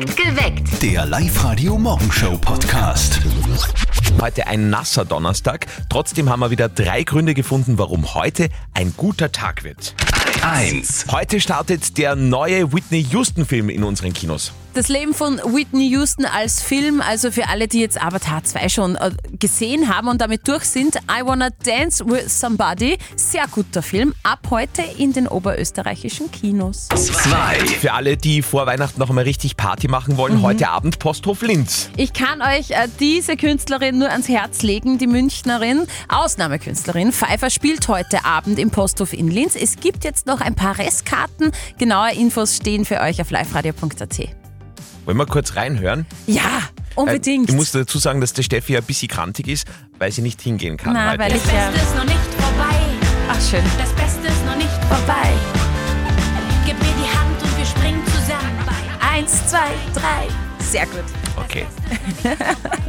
Geweckt. 0.00 0.80
Der 0.80 1.06
Live-Radio-Morgenshow-Podcast. 1.06 3.20
Heute 4.20 4.46
ein 4.46 4.70
nasser 4.70 5.04
Donnerstag. 5.04 5.66
Trotzdem 5.88 6.30
haben 6.30 6.38
wir 6.38 6.50
wieder 6.50 6.68
drei 6.68 7.02
Gründe 7.02 7.34
gefunden, 7.34 7.78
warum 7.78 8.14
heute 8.14 8.48
ein 8.74 8.94
guter 8.96 9.32
Tag 9.32 9.64
wird. 9.64 9.96
1. 10.42 11.06
Heute 11.10 11.40
startet 11.40 11.98
der 11.98 12.14
neue 12.14 12.72
Whitney 12.72 13.04
Houston-Film 13.10 13.70
in 13.70 13.82
unseren 13.82 14.12
Kinos. 14.12 14.52
Das 14.74 14.88
Leben 14.88 15.12
von 15.12 15.38
Whitney 15.38 15.88
Houston 15.88 16.24
als 16.24 16.62
Film, 16.62 17.00
also 17.00 17.32
für 17.32 17.48
alle, 17.48 17.66
die 17.66 17.80
jetzt 17.80 18.00
Avatar 18.00 18.44
2 18.44 18.68
schon 18.68 18.96
äh, 18.96 19.10
gesehen 19.38 19.88
haben 19.88 20.08
und 20.08 20.20
damit 20.20 20.46
durch 20.46 20.64
sind, 20.64 20.96
I 20.96 21.24
Wanna 21.24 21.48
Dance 21.64 22.04
with 22.06 22.38
Somebody, 22.38 22.96
sehr 23.16 23.46
guter 23.50 23.82
Film, 23.82 24.14
ab 24.22 24.46
heute 24.50 24.82
in 24.98 25.12
den 25.12 25.26
oberösterreichischen 25.26 26.30
Kinos. 26.30 26.88
2. 26.88 27.66
Für 27.80 27.92
alle, 27.92 28.16
die 28.16 28.42
vor 28.42 28.66
Weihnachten 28.66 29.00
noch 29.00 29.08
einmal 29.08 29.24
richtig 29.24 29.56
Party 29.56 29.88
machen 29.88 30.16
wollen, 30.16 30.42
heute 30.42 30.68
Abend 30.68 30.98
Posthof 31.00 31.42
Linz. 31.42 31.90
Ich 31.96 32.12
kann 32.12 32.40
euch 32.40 32.70
äh, 32.70 32.88
diese 33.00 33.36
Künstlerin 33.36 33.98
nur 33.98 34.10
ans 34.10 34.28
Herz 34.28 34.62
legen, 34.62 34.98
die 34.98 35.08
Münchnerin, 35.08 35.86
Ausnahmekünstlerin. 36.08 37.12
Pfeiffer 37.12 37.50
spielt 37.50 37.88
heute 37.88 38.24
Abend 38.24 38.58
im 38.60 38.70
Posthof 38.70 39.12
in 39.12 39.28
Linz. 39.28 39.56
Es 39.56 39.76
gibt 39.76 40.04
jetzt 40.04 40.26
noch 40.26 40.40
ein 40.40 40.54
paar 40.54 40.78
Restkarten. 40.78 41.50
Genaue 41.78 42.12
Infos 42.12 42.56
stehen 42.56 42.84
für 42.84 43.00
euch 43.00 43.20
auf 43.20 43.30
liveradio.at. 43.30 44.37
Wollen 45.08 45.16
wir 45.16 45.24
kurz 45.24 45.56
reinhören? 45.56 46.04
Ja, 46.26 46.42
Äh, 46.42 47.00
unbedingt. 47.00 47.48
Ich 47.48 47.54
muss 47.56 47.72
dazu 47.72 47.98
sagen, 47.98 48.20
dass 48.20 48.34
der 48.34 48.42
Steffi 48.42 48.76
ein 48.76 48.82
bisschen 48.84 49.08
krantig 49.08 49.48
ist, 49.48 49.66
weil 49.98 50.12
sie 50.12 50.20
nicht 50.20 50.38
hingehen 50.42 50.76
kann 50.76 50.92
Na, 50.92 51.12
heute. 51.12 51.18
weil 51.20 51.34
ich 51.34 51.42
Das 51.44 51.50
ja. 51.50 51.70
Beste 51.70 51.86
ist 51.86 51.96
noch 51.96 52.04
nicht 52.04 52.34
vorbei. 52.36 52.76
Ach, 53.30 53.40
schön. 53.50 53.64
Das 53.78 53.90
Beste 53.94 54.26
ist 54.26 54.44
noch 54.44 54.56
nicht 54.56 54.68
vorbei. 54.86 55.30
Gib 56.66 56.78
mir 56.78 56.92
die 56.92 57.18
Hand 57.18 57.42
und 57.42 57.56
wir 57.56 57.64
springen 57.64 58.02
zusammen 58.04 58.58
bei. 58.66 59.08
Eins, 59.16 59.46
zwei, 59.48 59.70
drei. 59.94 60.28
Sehr 60.62 60.84
gut. 60.84 61.04
Okay. 61.62 62.36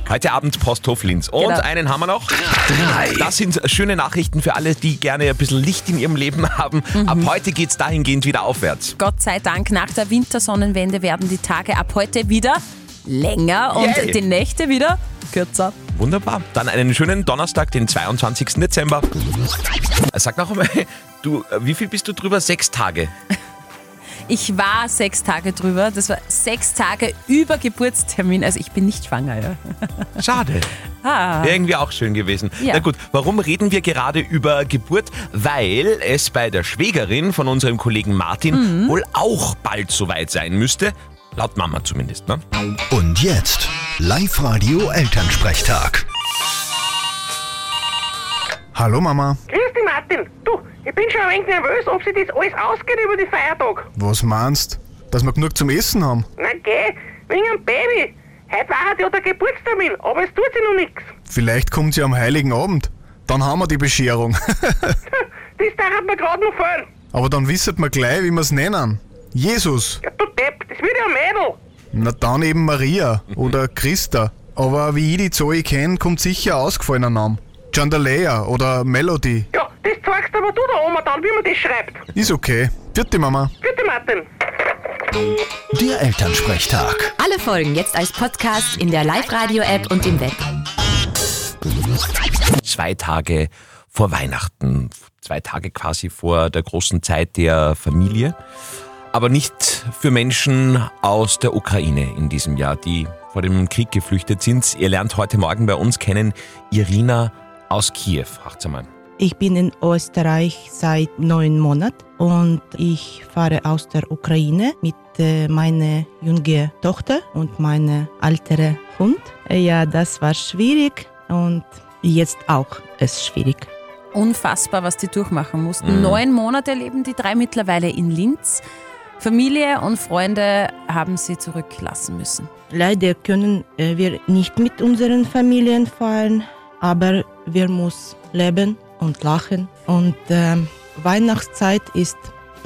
Heute 0.09 0.31
Abend 0.31 0.59
Posthof 0.59 1.03
Linz. 1.03 1.28
Und 1.30 1.44
Genau. 1.44 1.59
einen 1.62 1.89
haben 1.89 2.00
wir 2.00 2.08
noch. 2.08 2.28
3. 2.28 3.14
Das 3.20 3.38
sind 3.38 3.59
schöne 3.66 3.95
Nachrichten 3.95 4.42
für 4.42 4.56
alle, 4.56 4.76
die 4.76 4.98
gerne 4.98 5.30
ein 5.30 5.36
bisschen 5.36 5.61
Licht 5.64 5.88
in 5.89 6.00
ihrem 6.00 6.16
Leben 6.16 6.50
haben. 6.58 6.84
Ab 7.06 7.17
Mhm. 7.17 7.30
heute 7.30 7.52
geht's 7.52 7.78
dahingehend 7.78 8.26
wieder 8.26 8.44
aufwärts. 8.44 8.95
Gott 8.98 9.22
sei 9.22 9.39
Dank, 9.39 9.72
nach 9.72 9.89
der 9.92 10.09
Wintersonnenwende 10.09 11.02
werden 11.02 11.30
die 11.30 11.38
Tage 11.38 11.78
ab 11.78 11.92
heute 11.95 12.28
wieder 12.30 12.56
länger 13.06 13.76
und 13.76 13.95
Yay. 13.98 14.11
die 14.11 14.22
Nächte 14.22 14.67
wieder 14.70 14.98
kürzer. 15.31 15.73
Wunderbar. 15.98 16.42
Dann 16.54 16.70
einen 16.70 16.94
schönen 16.95 17.23
Donnerstag, 17.26 17.72
den 17.72 17.88
22. 17.88 18.56
Dezember. 18.59 19.02
Sag 20.16 20.38
noch 20.38 20.50
einmal, 20.50 20.67
du, 21.22 21.44
äh, 21.52 21.59
wie 21.61 21.73
viel 21.76 21.88
bist 21.88 22.08
du 22.08 22.14
drüber? 22.14 22.39
Sechs 22.42 22.72
Tage. 22.72 23.09
Ich 24.30 24.55
war 24.58 24.88
sechs 24.88 25.23
Tage 25.23 25.52
drüber. 25.53 25.89
Das 25.91 26.08
war 26.09 26.19
sechs 26.27 26.73
Tage 26.75 27.13
über 27.27 27.58
Geburtstermin. 27.58 28.44
Also 28.44 28.59
ich 28.59 28.71
bin 28.71 28.86
nicht 28.86 29.05
schwanger. 29.05 29.41
Ja. 29.41 29.55
Schade. 30.21 30.61
Ah. 31.03 31.41
Wäre 31.44 31.55
irgendwie 31.55 31.75
auch 31.75 31.91
schön 31.91 32.13
gewesen. 32.13 32.52
Ja. 32.61 32.73
Na 32.73 32.80
gut, 32.80 32.95
warum 33.11 33.39
reden 33.39 33.71
wir 33.71 33.81
gerade 33.81 34.19
über 34.19 34.66
Geburt? 34.66 35.09
Weil 35.33 35.97
es 36.05 36.30
bei 36.30 36.52
der 36.52 36.63
Schwägerin 36.63 37.33
von 37.33 37.47
unserem 37.47 37.77
Kollegen 37.77 38.13
Martin 38.13 38.83
Mhm. 38.83 38.88
wohl 38.89 39.03
auch 39.13 39.55
bald 39.55 39.89
soweit 39.91 40.30
sein 40.30 40.53
müsste. 40.59 40.93
Laut 41.36 41.58
Mama 41.58 41.83
zumindest, 41.83 42.27
ne? 42.27 42.39
Und 42.91 43.21
jetzt 43.23 43.67
Live-Radio-Elternsprechtag. 43.97 46.05
Hallo 48.75 49.02
Mama, 49.02 49.36
Grüß 49.47 49.73
dich, 49.75 49.83
Martin. 49.86 50.30
Du, 50.43 50.59
ich 50.85 50.94
bin 50.95 51.05
schon 51.11 51.22
ein 51.22 51.30
wenig 51.38 51.47
nervös, 51.47 51.88
ob 51.88 52.03
sich 52.03 52.13
das 52.16 52.35
alles 52.35 52.53
ausgeht 52.53 52.97
über 53.03 53.17
die 53.17 53.25
Feiertage. 53.27 53.81
was 53.95 54.23
meinst? 54.23 54.80
Dass 55.11 55.23
wir 55.23 55.33
genug 55.33 55.58
zum 55.58 55.69
Essen 55.69 56.03
haben? 56.05 56.25
Na 56.38 56.49
geh, 56.63 56.94
wegen 57.27 57.44
einem 57.52 57.63
Baby. 57.66 58.16
Heute 58.52 58.69
war 58.69 58.99
ja 58.99 59.09
der 59.09 59.21
Geburtstermin, 59.21 59.91
aber 59.99 60.23
es 60.23 60.30
tut 60.33 60.45
sich 60.53 60.61
noch 60.63 60.75
nichts. 60.75 61.02
Vielleicht 61.30 61.71
kommt 61.71 61.94
sie 61.94 62.02
am 62.03 62.16
Heiligen 62.16 62.52
Abend. 62.53 62.89
Dann 63.27 63.44
haben 63.44 63.59
wir 63.59 63.67
die 63.67 63.77
Bescherung. 63.77 64.36
Das 65.61 65.76
darf 65.76 66.02
mir 66.08 66.15
gerade 66.15 66.42
noch 66.42 66.54
fehlen. 66.54 66.87
Aber 67.11 67.30
dann 67.30 67.45
wissen 67.49 67.77
wir 67.77 67.89
gleich, 67.89 68.23
wie 68.23 68.31
wir 68.31 68.39
es 68.39 68.52
nennen. 68.54 68.98
Jesus. 69.33 69.99
Ja, 70.02 70.09
du 70.17 70.25
Depp, 70.27 70.64
das 70.70 70.77
wird 70.80 70.93
ja 70.98 71.04
ein 71.05 71.11
Mädel. 71.11 71.54
Na 71.92 72.11
dann 72.14 72.43
eben 72.43 72.64
Maria 72.64 73.21
oder 73.36 73.67
Christa. 73.67 74.31
Aber 74.55 74.95
wie 74.95 75.11
ich 75.11 75.17
die 75.17 75.30
Zoe 75.31 75.61
kenne, 75.64 75.98
kommt 75.98 76.21
sicher 76.21 76.55
ausgefallener 76.55 77.09
Name. 77.09 77.39
Chandalea 77.75 78.43
oder 78.45 78.86
Melody. 78.86 79.43
Ja, 79.54 79.58
das 79.84 79.94
zeigst 80.06 80.36
aber 80.36 80.52
du 80.52 80.62
der 80.73 80.86
Oma 80.86 81.02
dann, 81.02 81.23
wie 81.23 81.34
man 81.34 81.44
das 81.44 81.58
schreibt. 81.58 81.94
Ist 82.16 82.32
okay. 82.32 82.70
Vierte 82.94 83.20
Mama. 83.20 83.50
Bitte, 83.62 83.86
Martin. 83.86 84.26
Der 85.80 86.02
Elternsprechtag. 86.02 87.14
Alle 87.17 87.40
Folgen 87.40 87.76
jetzt 87.76 87.95
als 87.95 88.12
Podcast 88.12 88.78
in 88.78 88.92
der 88.92 89.04
Live-Radio-App 89.04 89.90
und 89.92 90.06
im 90.06 90.20
Web. 90.20 90.34
Zwei 92.64 92.94
Tage 92.94 93.48
vor 93.88 94.12
Weihnachten. 94.12 94.90
Zwei 95.22 95.40
Tage 95.40 95.72
quasi 95.72 96.10
vor 96.10 96.50
der 96.50 96.64
großen 96.64 97.02
Zeit 97.02 97.38
der 97.38 97.76
Familie. 97.76 98.36
Aber 99.11 99.30
nicht 99.30 99.86
für 100.00 100.11
Menschen 100.11 100.84
aus 101.02 101.40
der 101.40 101.56
Ukraine 101.56 102.14
in 102.17 102.30
diesem 102.30 102.58
Jahr, 102.58 102.76
die 102.76 103.08
vor 103.32 103.42
dem 103.42 103.70
Krieg 103.70 103.92
geflüchtet 103.92 104.42
sind. 104.42 104.76
Ihr 104.78 104.90
lernt 104.90 105.17
heute 105.17 105.38
Morgen 105.38 105.66
bei 105.66 105.76
uns 105.76 106.00
kennen 106.00 106.34
Irina 106.72 107.32
aus 107.70 107.94
Kiew. 107.94 108.26
Fragt's 108.26 108.66
einmal. 108.66 108.86
Ich 109.21 109.35
bin 109.35 109.57
in 109.57 109.73
Österreich 109.83 110.69
seit 110.71 111.19
neun 111.19 111.59
Monaten 111.59 112.05
und 112.19 112.61
ich 112.77 113.25
fahre 113.30 113.59
aus 113.65 113.85
der 113.89 114.09
Ukraine 114.09 114.71
mit 114.81 114.95
äh, 115.17 115.49
meiner 115.49 116.05
jungen 116.21 116.71
Tochter 116.81 117.19
und 117.33 117.59
meinem 117.59 118.07
älteren 118.21 118.80
Hund. 118.97 119.19
Äh, 119.49 119.59
Ja, 119.59 119.85
das 119.85 120.21
war 120.21 120.33
schwierig 120.33 121.05
und 121.27 121.65
jetzt 122.02 122.37
auch 122.47 122.80
ist 122.99 123.25
schwierig. 123.25 123.57
Unfassbar, 124.13 124.83
was 124.83 124.95
die 124.95 125.09
durchmachen 125.09 125.65
mussten. 125.65 126.01
Neun 126.01 126.31
Monate 126.31 126.73
leben 126.73 127.03
die 127.03 127.13
drei 127.13 127.36
mittlerweile 127.36 127.89
in 127.89 128.12
Linz. 128.12 128.62
Familie 129.18 129.81
und 129.81 130.00
Freunde 130.00 130.69
haben 130.88 131.18
sie 131.18 131.38
zurücklassen 131.38 132.15
müssen. 132.15 132.47
Leider 132.71 133.15
können 133.15 133.65
äh, 133.75 133.97
wir 133.97 134.21
nicht 134.27 134.57
mit 134.57 134.81
unseren 134.81 135.25
Familien 135.25 135.88
fahren, 135.88 136.45
aber 136.80 137.25
wir 137.45 137.68
müssen 137.68 138.15
leben 138.31 138.77
und 139.00 139.24
lachen. 139.24 139.68
Und 139.88 140.15
ähm, 140.30 140.68
Weihnachtszeit 141.04 141.81
ist 141.94 142.18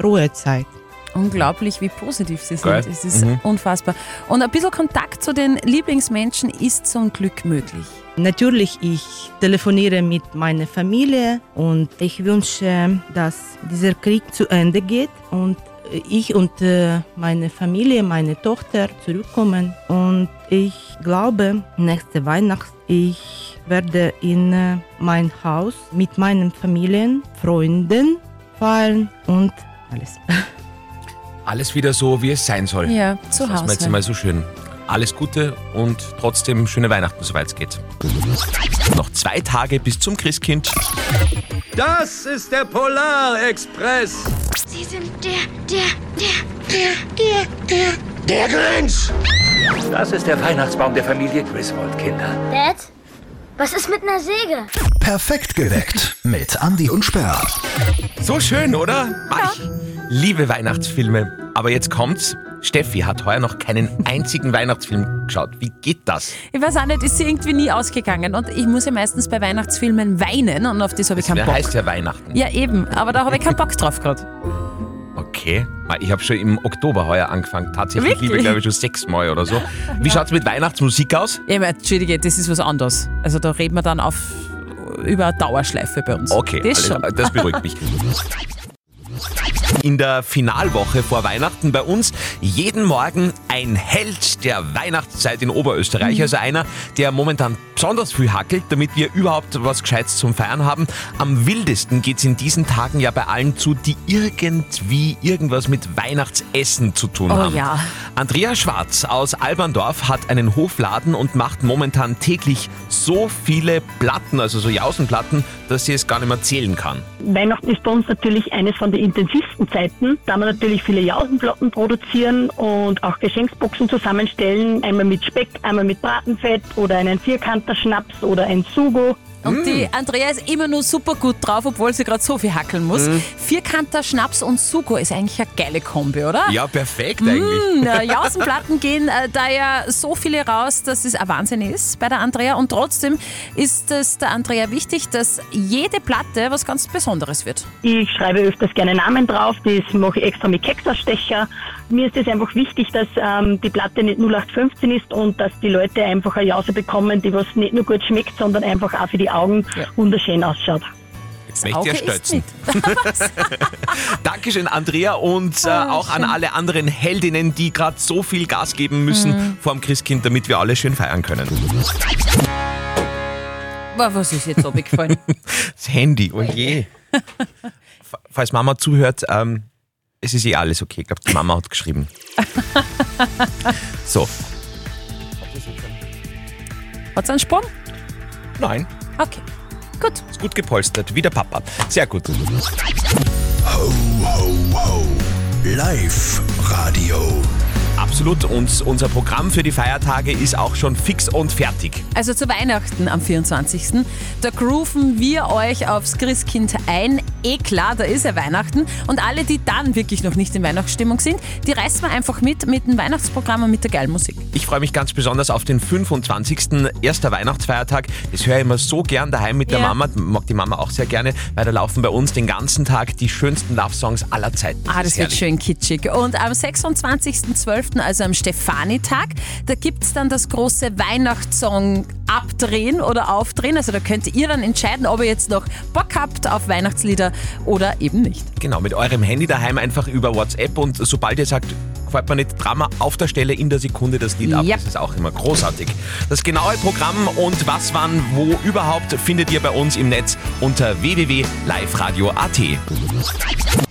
Ruhezeit. 0.02 0.66
Unglaublich, 1.14 1.80
wie 1.80 1.88
positiv 1.88 2.40
sie 2.42 2.56
sind. 2.56 2.64
Geil. 2.64 2.84
Es 2.90 3.04
ist 3.04 3.24
Mhm. 3.24 3.38
unfassbar. 3.44 3.94
Und 4.28 4.42
ein 4.42 4.50
bisschen 4.50 4.72
Kontakt 4.72 5.22
zu 5.22 5.32
den 5.32 5.56
Lieblingsmenschen 5.64 6.50
ist 6.50 6.86
zum 6.88 7.12
Glück 7.12 7.44
möglich. 7.44 7.86
Natürlich, 8.16 8.78
ich 8.80 9.30
telefoniere 9.40 10.02
mit 10.02 10.34
meiner 10.34 10.66
Familie 10.66 11.40
und 11.54 11.88
ich 12.00 12.24
wünsche, 12.24 13.00
dass 13.12 13.36
dieser 13.70 13.94
Krieg 13.94 14.22
zu 14.34 14.48
Ende 14.48 14.80
geht 14.80 15.10
und 15.30 15.56
ich 16.08 16.34
und 16.34 16.60
äh, 16.62 17.00
meine 17.16 17.50
Familie, 17.50 18.02
meine 18.02 18.40
Tochter 18.40 18.88
zurückkommen. 19.04 19.72
Und 19.88 20.28
ich 20.50 20.74
glaube, 21.04 21.62
nächste 21.76 22.24
Weihnacht 22.24 22.72
ich 22.86 23.43
werde 23.66 24.12
in 24.20 24.52
äh, 24.52 24.76
mein 24.98 25.30
Haus 25.42 25.74
mit 25.92 26.18
meinen 26.18 26.50
Familien, 26.52 27.22
Freunden 27.40 28.18
feiern 28.58 29.08
und 29.26 29.52
alles. 29.90 30.12
Alles 31.46 31.74
wieder 31.74 31.92
so, 31.92 32.22
wie 32.22 32.30
es 32.30 32.46
sein 32.46 32.66
soll. 32.66 32.90
Ja, 32.90 33.18
zu 33.30 33.46
Das 33.46 33.60
ist 33.60 33.68
jetzt 33.70 33.80
Hause. 33.82 33.90
mal 33.90 34.02
so 34.02 34.14
schön. 34.14 34.42
Alles 34.86 35.14
Gute 35.14 35.54
und 35.74 35.98
trotzdem 36.18 36.66
schöne 36.66 36.88
Weihnachten, 36.88 37.22
soweit 37.22 37.48
es 37.48 37.54
geht. 37.54 37.78
Noch 38.96 39.10
zwei 39.12 39.40
Tage 39.40 39.78
bis 39.78 39.98
zum 39.98 40.16
Christkind. 40.16 40.70
Das 41.76 42.24
ist 42.24 42.50
der 42.50 42.64
Polarexpress. 42.64 44.24
Sie 44.66 44.84
sind 44.84 45.10
der, 45.22 45.32
der, 45.70 45.84
der, 46.18 47.92
Der 48.26 48.48
Grinch. 48.48 49.10
Das 49.90 50.12
ist 50.12 50.26
der 50.26 50.40
Weihnachtsbaum 50.40 50.94
der 50.94 51.04
Familie 51.04 51.44
Griswold, 51.44 51.96
Kinder. 51.98 52.34
Dad? 52.50 52.76
Was 53.56 53.72
ist 53.72 53.88
mit 53.88 54.02
einer 54.02 54.18
Säge? 54.18 54.66
Perfekt 55.00 55.54
geweckt 55.54 56.16
mit 56.24 56.56
Andy 56.60 56.90
und 56.90 57.04
Sperr. 57.04 57.40
So 58.20 58.40
schön, 58.40 58.74
oder? 58.74 59.14
Ah, 59.30 59.50
Ich 59.54 59.62
liebe 60.10 60.48
Weihnachtsfilme. 60.48 61.50
Aber 61.54 61.70
jetzt 61.70 61.90
kommt's. 61.90 62.36
Steffi 62.62 63.00
hat 63.00 63.24
heuer 63.26 63.40
noch 63.40 63.58
keinen 63.58 63.88
einzigen 64.06 64.52
Weihnachtsfilm 64.52 65.26
geschaut. 65.26 65.50
Wie 65.60 65.70
geht 65.82 66.00
das? 66.06 66.32
Ich 66.52 66.60
weiß 66.60 66.76
auch 66.78 66.86
nicht, 66.86 67.02
ist 67.02 67.18
sie 67.18 67.24
irgendwie 67.24 67.52
nie 67.52 67.70
ausgegangen. 67.70 68.34
Und 68.34 68.48
ich 68.48 68.66
muss 68.66 68.86
ja 68.86 68.92
meistens 68.92 69.28
bei 69.28 69.40
Weihnachtsfilmen 69.40 70.18
weinen 70.18 70.66
und 70.66 70.80
auf 70.82 70.94
das 70.94 71.10
habe 71.10 71.20
ich 71.20 71.26
keinen 71.26 71.36
Das 71.36 71.46
Bock. 71.46 71.54
heißt 71.54 71.74
ja 71.74 71.84
Weihnachten. 71.86 72.34
Ja, 72.34 72.48
eben, 72.50 72.88
aber 72.88 73.12
da 73.12 73.24
habe 73.26 73.36
ich 73.36 73.42
keinen 73.42 73.56
Bock 73.58 73.76
drauf 73.76 74.00
gerade. 74.00 74.26
Okay. 75.44 75.66
Ich 76.00 76.10
habe 76.10 76.24
schon 76.24 76.36
im 76.38 76.58
Oktober 76.64 77.06
heuer 77.06 77.28
angefangen. 77.28 77.70
Tatsächlich 77.74 78.12
Wirklich? 78.12 78.30
liebe, 78.30 78.42
glaube 78.42 78.58
ich, 78.60 78.64
schon 78.64 78.72
sechsmal 78.72 79.28
oder 79.28 79.44
so. 79.44 79.60
Wie 80.00 80.10
schaut's 80.10 80.30
mit 80.30 80.46
Weihnachtsmusik 80.46 81.14
aus? 81.14 81.38
Ja, 81.46 81.56
aber 81.56 81.68
Entschuldige, 81.68 82.18
das 82.18 82.38
ist 82.38 82.48
was 82.50 82.60
anderes. 82.60 83.10
Also 83.22 83.38
da 83.38 83.50
reden 83.50 83.74
wir 83.74 83.82
dann 83.82 84.00
auf 84.00 84.14
über 85.04 85.26
eine 85.26 85.36
Dauerschleife 85.36 86.02
bei 86.06 86.14
uns. 86.14 86.30
Okay, 86.30 86.60
Das 86.64 86.90
alles- 86.90 87.12
das 87.14 87.30
beruhigt 87.30 87.62
mich. 87.62 87.76
In 89.82 89.98
der 89.98 90.22
Finalwoche 90.22 91.02
vor 91.02 91.24
Weihnachten 91.24 91.72
bei 91.72 91.82
uns 91.82 92.12
jeden 92.40 92.84
Morgen 92.84 93.32
ein 93.48 93.76
Held 93.76 94.44
der 94.44 94.74
Weihnachtszeit 94.74 95.42
in 95.42 95.50
Oberösterreich. 95.50 96.22
Also 96.22 96.38
einer, 96.38 96.64
der 96.96 97.12
momentan 97.12 97.56
besonders 97.74 98.12
viel 98.12 98.32
hackelt, 98.32 98.62
damit 98.70 98.90
wir 98.96 99.10
überhaupt 99.14 99.62
was 99.64 99.82
Gescheites 99.82 100.16
zum 100.16 100.34
Feiern 100.34 100.64
haben. 100.64 100.86
Am 101.18 101.46
wildesten 101.46 102.02
geht's 102.02 102.24
in 102.24 102.36
diesen 102.36 102.66
Tagen 102.66 103.00
ja 103.00 103.10
bei 103.10 103.26
allen 103.26 103.56
zu, 103.56 103.74
die 103.74 103.96
irgendwie 104.06 105.16
irgendwas 105.22 105.68
mit 105.68 105.96
Weihnachtsessen 105.96 106.94
zu 106.94 107.06
tun 107.08 107.30
Oh 107.30 107.36
haben. 107.36 107.54
ja. 107.56 107.78
Andrea 108.14 108.54
Schwarz 108.54 109.04
aus 109.04 109.34
Alberndorf 109.34 110.08
hat 110.08 110.30
einen 110.30 110.54
Hofladen 110.56 111.14
und 111.14 111.34
macht 111.34 111.62
momentan 111.62 112.18
täglich 112.20 112.70
so 112.88 113.28
viele 113.28 113.80
Platten, 113.98 114.40
also 114.40 114.58
so 114.60 114.68
Jausenplatten, 114.68 115.44
dass 115.68 115.84
sie 115.86 115.92
es 115.94 116.06
gar 116.06 116.18
nicht 116.20 116.28
mehr 116.28 116.40
zählen 116.42 116.76
kann. 116.76 117.02
Weihnachten 117.20 117.70
ist 117.70 117.82
bei 117.82 117.90
uns 117.90 118.06
natürlich 118.06 118.52
eines 118.52 118.76
von 118.76 118.92
den 118.92 119.02
intensivsten 119.02 119.68
Zeiten, 119.68 120.18
da 120.26 120.36
wir 120.36 120.46
natürlich 120.46 120.82
viele 120.82 121.00
Jausenplatten 121.00 121.70
produzieren 121.70 122.50
und 122.50 123.02
auch 123.02 123.18
Geschenksboxen 123.18 123.88
zusammenstellen. 123.88 124.84
Einmal 124.84 125.04
mit 125.06 125.24
Speck, 125.24 125.48
einmal 125.62 125.84
mit 125.84 126.00
Bratenfett 126.02 126.62
oder 126.76 126.98
einen 126.98 127.18
Vierkanter 127.18 127.73
Schnaps 127.74 128.22
oder 128.22 128.44
ein 128.44 128.64
Sugo. 128.74 129.16
Und 129.44 129.66
die 129.66 129.88
Andrea 129.92 130.30
ist 130.30 130.48
immer 130.50 130.68
nur 130.68 130.82
super 130.82 131.14
gut 131.14 131.36
drauf, 131.40 131.66
obwohl 131.66 131.92
sie 131.92 132.04
gerade 132.04 132.22
so 132.22 132.38
viel 132.38 132.54
hackeln 132.54 132.84
muss. 132.84 133.08
Vierkanter 133.36 134.02
Schnaps 134.02 134.42
und 134.42 134.58
Sugo 134.58 134.96
ist 134.96 135.12
eigentlich 135.12 135.40
eine 135.40 135.48
geile 135.56 135.80
Kombi, 135.80 136.24
oder? 136.24 136.44
Ja, 136.50 136.66
perfekt 136.66 137.22
eigentlich. 137.22 137.60
Hm, 137.74 137.86
äh, 137.86 138.04
Jausenplatten 138.04 138.80
gehen 138.80 139.08
äh, 139.08 139.28
da 139.30 139.48
ja 139.48 139.84
so 139.88 140.14
viele 140.14 140.46
raus, 140.46 140.82
dass 140.82 141.04
es 141.04 141.14
ein 141.14 141.28
Wahnsinn 141.28 141.60
ist 141.60 141.98
bei 141.98 142.08
der 142.08 142.20
Andrea. 142.20 142.54
Und 142.54 142.70
trotzdem 142.70 143.18
ist 143.54 143.90
es 143.90 144.18
der 144.18 144.30
Andrea 144.30 144.70
wichtig, 144.70 145.08
dass 145.10 145.40
jede 145.50 146.00
Platte 146.00 146.50
was 146.50 146.64
ganz 146.64 146.88
Besonderes 146.88 147.46
wird. 147.46 147.66
Ich 147.82 148.10
schreibe 148.10 148.40
öfters 148.40 148.72
gerne 148.74 148.94
Namen 148.94 149.26
drauf, 149.26 149.56
das 149.64 149.92
mache 149.92 150.20
ich 150.20 150.26
extra 150.26 150.48
mit 150.48 150.62
Keksausstecher. 150.62 151.48
Mir 151.90 152.06
ist 152.06 152.16
es 152.16 152.26
einfach 152.26 152.54
wichtig, 152.54 152.88
dass 152.92 153.08
ähm, 153.16 153.60
die 153.60 153.70
Platte 153.70 154.02
nicht 154.02 154.18
0815 154.18 154.90
ist 154.90 155.12
und 155.12 155.38
dass 155.38 155.52
die 155.60 155.68
Leute 155.68 156.02
einfach 156.02 156.36
eine 156.36 156.48
Jause 156.48 156.72
bekommen, 156.72 157.20
die 157.20 157.32
was 157.32 157.46
nicht 157.54 157.74
nur 157.74 157.84
gut 157.84 158.02
schmeckt, 158.04 158.36
sondern 158.38 158.64
einfach 158.64 158.94
auch 158.94 159.08
für 159.08 159.18
die 159.18 159.28
Augen 159.34 159.66
wunderschön 159.96 160.42
ausschaut. 160.44 160.82
Jetzt 161.48 161.64
möchte 161.64 161.80
ich 161.80 161.86
ja 161.86 161.94
stützen. 161.94 162.42
Dankeschön, 164.24 164.66
Andrea, 164.66 165.14
und 165.14 165.64
äh, 165.64 165.68
auch 165.68 166.10
an 166.10 166.24
alle 166.24 166.52
anderen 166.52 166.88
Heldinnen, 166.88 167.54
die 167.54 167.72
gerade 167.72 167.96
so 167.98 168.22
viel 168.22 168.46
Gas 168.46 168.74
geben 168.74 169.04
müssen 169.04 169.56
vor 169.60 169.72
dem 169.72 169.80
Christkind, 169.80 170.24
damit 170.24 170.48
wir 170.48 170.58
alle 170.58 170.74
schön 170.74 170.96
feiern 170.96 171.22
können. 171.22 171.48
Boah, 173.96 174.12
was 174.12 174.32
ist 174.32 174.46
jetzt 174.46 174.64
abgefallen? 174.64 175.16
Das 175.76 175.88
Handy, 175.88 176.32
oh 176.32 176.42
je. 176.42 176.86
Falls 178.30 178.52
Mama 178.52 178.76
zuhört, 178.76 179.22
ähm, 179.28 179.64
es 180.20 180.34
ist 180.34 180.46
eh 180.46 180.54
alles 180.56 180.82
okay. 180.82 181.02
Ich 181.02 181.06
glaube, 181.06 181.20
die 181.26 181.32
Mama 181.32 181.56
hat 181.56 181.68
geschrieben. 181.68 182.08
So, 184.04 184.28
Hat's 187.14 187.30
einen 187.30 187.38
Sprung? 187.38 187.62
nein, 188.58 188.86
Okay. 189.18 189.40
Gut. 190.00 190.12
ist 190.30 190.40
gut 190.40 190.54
gepolstert, 190.54 191.14
wie 191.14 191.22
der 191.22 191.30
Papa. 191.30 191.62
Sehr 191.88 192.06
gut. 192.06 192.28
Ho, 192.28 193.92
ho, 194.22 194.54
ho. 194.72 195.06
Live-Radio. 195.64 197.42
Absolut. 198.08 198.44
Und 198.44 198.82
unser 198.82 199.08
Programm 199.08 199.50
für 199.50 199.62
die 199.62 199.72
Feiertage 199.72 200.30
ist 200.30 200.58
auch 200.58 200.76
schon 200.76 200.94
fix 200.94 201.26
und 201.30 201.50
fertig. 201.50 202.04
Also 202.14 202.34
zu 202.34 202.46
Weihnachten 202.50 203.08
am 203.08 203.18
24. 203.18 204.04
Da 204.42 204.50
grooven 204.50 205.18
wir 205.18 205.46
euch 205.48 205.88
aufs 205.88 206.18
Christkind 206.18 206.74
ein. 206.86 207.22
Eh 207.42 207.56
klar, 207.56 207.94
da 207.96 208.04
ist 208.04 208.26
ja 208.26 208.36
Weihnachten. 208.36 208.84
Und 209.06 209.24
alle, 209.26 209.44
die 209.44 209.58
dann 209.64 209.94
wirklich 209.94 210.22
noch 210.22 210.34
nicht 210.34 210.54
in 210.54 210.62
Weihnachtsstimmung 210.62 211.18
sind, 211.18 211.38
die 211.66 211.72
reißen 211.72 212.02
wir 212.02 212.10
einfach 212.10 212.42
mit 212.42 212.66
mit 212.66 212.86
dem 212.86 212.98
Weihnachtsprogramm 212.98 213.62
und 213.62 213.70
mit 213.70 213.82
der 213.84 213.90
geilen 213.90 214.10
Musik. 214.10 214.36
Ich 214.52 214.66
freue 214.66 214.80
mich 214.80 214.92
ganz 214.92 215.14
besonders 215.14 215.48
auf 215.48 215.64
den 215.64 215.80
25. 215.80 216.90
erster 217.00 217.30
Weihnachtsfeiertag. 217.32 218.06
Das 218.32 218.46
höre 218.46 218.56
ich 218.56 218.62
immer 218.62 218.76
so 218.76 219.02
gern 219.02 219.30
daheim 219.30 219.56
mit 219.56 219.70
der 219.70 219.78
Ja. 219.80 219.88
Mama. 219.88 220.08
Mag 220.14 220.46
die 220.46 220.54
Mama 220.54 220.76
auch 220.76 220.90
sehr 220.90 221.06
gerne, 221.06 221.32
weil 221.54 221.64
da 221.64 221.70
laufen 221.70 222.02
bei 222.02 222.10
uns 222.10 222.34
den 222.34 222.46
ganzen 222.46 222.84
Tag 222.84 223.16
die 223.16 223.30
schönsten 223.30 223.74
Love-Songs 223.76 224.30
aller 224.30 224.52
Zeiten. 224.52 224.80
Ah, 224.88 224.98
das 225.02 225.12
ist 225.12 225.18
wird 225.18 225.30
herrlich. 225.30 225.38
schön 225.38 225.58
kitschig. 225.58 226.10
Und 226.12 226.38
am 226.38 226.52
26.12., 226.52 227.93
also 228.00 228.24
am 228.24 228.34
Stefanitag, 228.34 229.28
da 229.66 229.74
gibt 229.74 230.04
es 230.04 230.12
dann 230.12 230.28
das 230.28 230.48
große 230.48 230.98
Weihnachtssong 230.98 232.06
abdrehen 232.26 233.00
oder 233.00 233.32
aufdrehen. 233.32 233.76
Also 233.76 233.92
da 233.92 234.00
könnt 234.00 234.34
ihr 234.34 234.48
dann 234.48 234.62
entscheiden, 234.62 235.06
ob 235.06 235.20
ihr 235.20 235.26
jetzt 235.26 235.50
noch 235.50 235.64
Bock 235.92 236.14
habt 236.14 236.50
auf 236.50 236.68
Weihnachtslieder 236.68 237.32
oder 237.64 238.00
eben 238.00 238.22
nicht. 238.22 238.60
Genau, 238.60 238.80
mit 238.80 238.94
eurem 238.94 239.22
Handy 239.22 239.46
daheim 239.46 239.78
einfach 239.78 240.08
über 240.08 240.34
WhatsApp 240.34 240.78
und 240.78 240.96
sobald 240.96 241.38
ihr 241.38 241.46
sagt, 241.46 241.74
gefällt 242.14 242.28
mir 242.28 242.36
nicht, 242.36 242.64
Drama 242.64 242.88
auf 243.00 243.16
der 243.16 243.26
Stelle 243.26 243.54
in 243.54 243.70
der 243.70 243.80
Sekunde 243.80 244.18
das 244.20 244.38
Lied 244.38 244.54
ab. 244.54 244.64
Ja. 244.64 244.76
Das 244.76 244.86
ist 244.86 244.96
auch 244.96 245.16
immer 245.16 245.32
großartig. 245.32 245.88
Das 246.28 246.44
genaue 246.44 246.76
Programm 246.78 247.28
und 247.36 247.66
was, 247.66 247.92
wann, 247.92 248.22
wo 248.34 248.56
überhaupt 248.64 249.12
findet 249.14 249.50
ihr 249.50 249.60
bei 249.60 249.70
uns 249.70 249.96
im 249.96 250.10
Netz 250.10 250.38
unter 250.60 251.00
www.liveradio.at. 251.02 252.60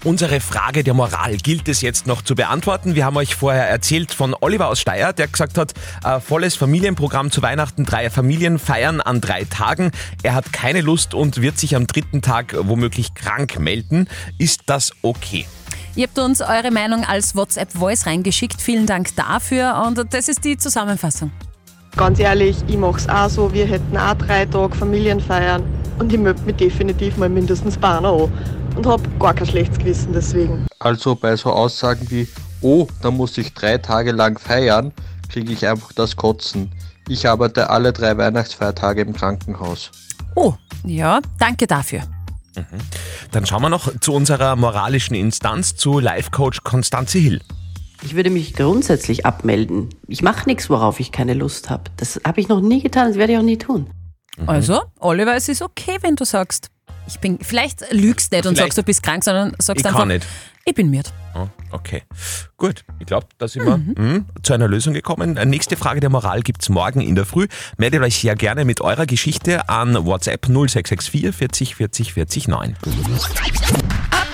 Unsere 0.06 0.40
Frage 0.40 0.84
der 0.84 0.94
Moral 0.94 1.38
gilt 1.38 1.68
es 1.68 1.82
jetzt 1.82 2.08
noch 2.08 2.22
zu 2.22 2.36
beantworten. 2.36 2.96
Wir 2.96 3.06
haben 3.06 3.18
euch 3.18 3.36
vorher 3.36 3.70
erzählt 3.70 4.14
von 4.14 4.36
Oliver 4.40 4.68
aus 4.68 4.80
Steyr, 4.80 5.12
der 5.12 5.28
gesagt 5.28 5.58
hat, 5.58 5.74
äh, 6.04 6.20
volles 6.20 6.56
Familienprogramm 6.56 7.32
zu 7.32 7.42
Weihnachten, 7.42 7.86
drei 7.86 8.10
Familien 8.10 8.60
feiern 8.60 9.02
an 9.02 9.20
drei 9.20 9.44
Tagen. 9.44 9.92
Er 10.22 10.34
hat 10.34 10.54
keine 10.54 10.82
Lust 10.82 11.14
und 11.14 11.42
wird 11.42 11.58
sich 11.58 11.76
am 11.76 11.88
dritten 11.88 12.22
Tag 12.22 12.56
womöglich 12.58 13.14
krank 13.16 13.60
melden. 13.60 14.08
Ist 14.38 14.64
das 14.68 14.94
okay? 15.02 15.46
Ihr 15.96 16.08
habt 16.08 16.18
uns 16.18 16.42
eure 16.42 16.72
Meinung 16.72 17.04
als 17.04 17.36
WhatsApp-Voice 17.36 18.08
reingeschickt. 18.08 18.60
Vielen 18.60 18.88
Dank 18.88 19.16
dafür. 19.16 19.84
Und 19.86 20.04
das 20.12 20.28
ist 20.28 20.44
die 20.44 20.58
Zusammenfassung. 20.58 21.32
Ganz 21.96 22.18
ehrlich, 22.18 22.58
ich 22.68 22.78
mach's 22.78 23.08
auch 23.08 23.30
so, 23.30 23.54
wir 23.54 23.68
hätten 23.68 23.96
auch 23.96 24.16
drei 24.16 24.48
Tage 24.48 24.76
Familienfeiern 24.76 25.64
und 26.00 26.12
ich 26.12 26.20
möchte 26.20 26.42
mich 26.42 26.56
definitiv 26.56 27.18
mal 27.18 27.30
mindestens 27.30 27.78
Bahner 27.78 28.12
an 28.12 28.32
und 28.76 28.88
hab 28.88 29.02
gar 29.20 29.36
kein 29.36 29.46
schlechtes 29.46 29.78
Gewissen 29.78 30.12
deswegen. 30.12 30.66
Also 30.80 31.14
bei 31.14 31.36
so 31.36 31.52
Aussagen 31.52 32.10
wie, 32.10 32.28
oh, 32.62 32.88
da 33.04 33.12
muss 33.12 33.38
ich 33.38 33.54
drei 33.54 33.78
Tage 33.78 34.12
lang 34.12 34.40
feiern, 34.40 34.92
kriege 35.30 35.54
ich 35.54 35.68
einfach 35.68 35.94
das 35.94 36.16
Kotzen. 36.16 36.72
Ich 37.08 37.30
arbeite 37.30 37.70
alle 37.70 37.94
drei 37.94 38.18
Weihnachtsfeiertage 38.18 39.02
im 39.02 39.14
Krankenhaus. 39.14 39.92
Oh, 40.36 40.56
ja, 40.84 41.20
danke 41.38 41.68
dafür. 41.68 42.02
Dann 43.32 43.46
schauen 43.46 43.62
wir 43.62 43.70
noch 43.70 43.92
zu 44.00 44.14
unserer 44.14 44.56
moralischen 44.56 45.16
Instanz, 45.16 45.76
zu 45.76 46.00
Life-Coach 46.00 46.62
Konstanze 46.64 47.20
Hill. 47.20 47.42
Ich 48.04 48.16
würde 48.16 48.30
mich 48.30 48.54
grundsätzlich 48.54 49.26
abmelden. 49.26 49.90
Ich 50.08 50.22
mache 50.22 50.48
nichts, 50.48 50.70
worauf 50.70 51.00
ich 51.00 51.12
keine 51.12 51.34
Lust 51.34 51.70
habe. 51.70 51.84
Das 51.98 52.20
habe 52.26 52.42
ich 52.42 52.50
noch 52.50 52.60
nie 52.62 52.82
getan, 52.82 53.08
das 53.08 53.18
werde 53.18 53.34
ich 53.34 53.40
auch 53.40 53.44
nie 53.44 53.58
tun. 53.58 53.90
Also, 54.46 54.82
Oliver, 55.00 55.36
es 55.36 55.48
ist 55.48 55.62
okay, 55.62 55.98
wenn 56.02 56.16
du 56.16 56.26
sagst, 56.26 56.70
ich 57.08 57.20
bin, 57.20 57.38
vielleicht 57.42 57.92
lügst 57.92 58.32
nicht 58.32 58.46
und 58.46 58.56
Vielleicht. 58.56 58.74
sagst, 58.74 58.78
du 58.78 58.84
bist 58.84 59.04
krank, 59.04 59.24
sondern 59.24 59.54
sagst 59.60 59.82
Ich 59.82 59.86
einfach, 59.86 60.00
kann 60.00 60.08
nicht. 60.10 60.26
Ich 60.66 60.74
bin 60.74 60.90
miert. 60.90 61.14
Oh, 61.36 61.48
okay, 61.72 62.04
gut. 62.58 62.86
Ich 63.00 63.06
glaube, 63.06 63.28
da 63.38 63.48
sind 63.48 63.66
wir 63.66 63.78
mhm, 63.78 64.26
zu 64.44 64.54
einer 64.54 64.68
Lösung 64.68 64.94
gekommen. 64.94 65.36
Äh, 65.38 65.46
Nächste 65.46 65.76
Frage 65.76 66.00
der 66.00 66.10
Moral 66.10 66.42
gibt's 66.42 66.70
morgen 66.70 67.02
in 67.02 67.16
der 67.16 67.26
Früh. 67.26 67.48
Meldet 67.78 68.02
euch 68.02 68.18
sehr 68.20 68.36
gerne 68.36 68.66
mit 68.66 68.82
eurer 68.82 69.06
Geschichte 69.06 69.68
an 69.70 70.06
WhatsApp 70.06 70.46
0664 70.48 71.36
40 71.36 71.76
40 71.76 72.14
40 72.14 72.48
9. 72.48 72.76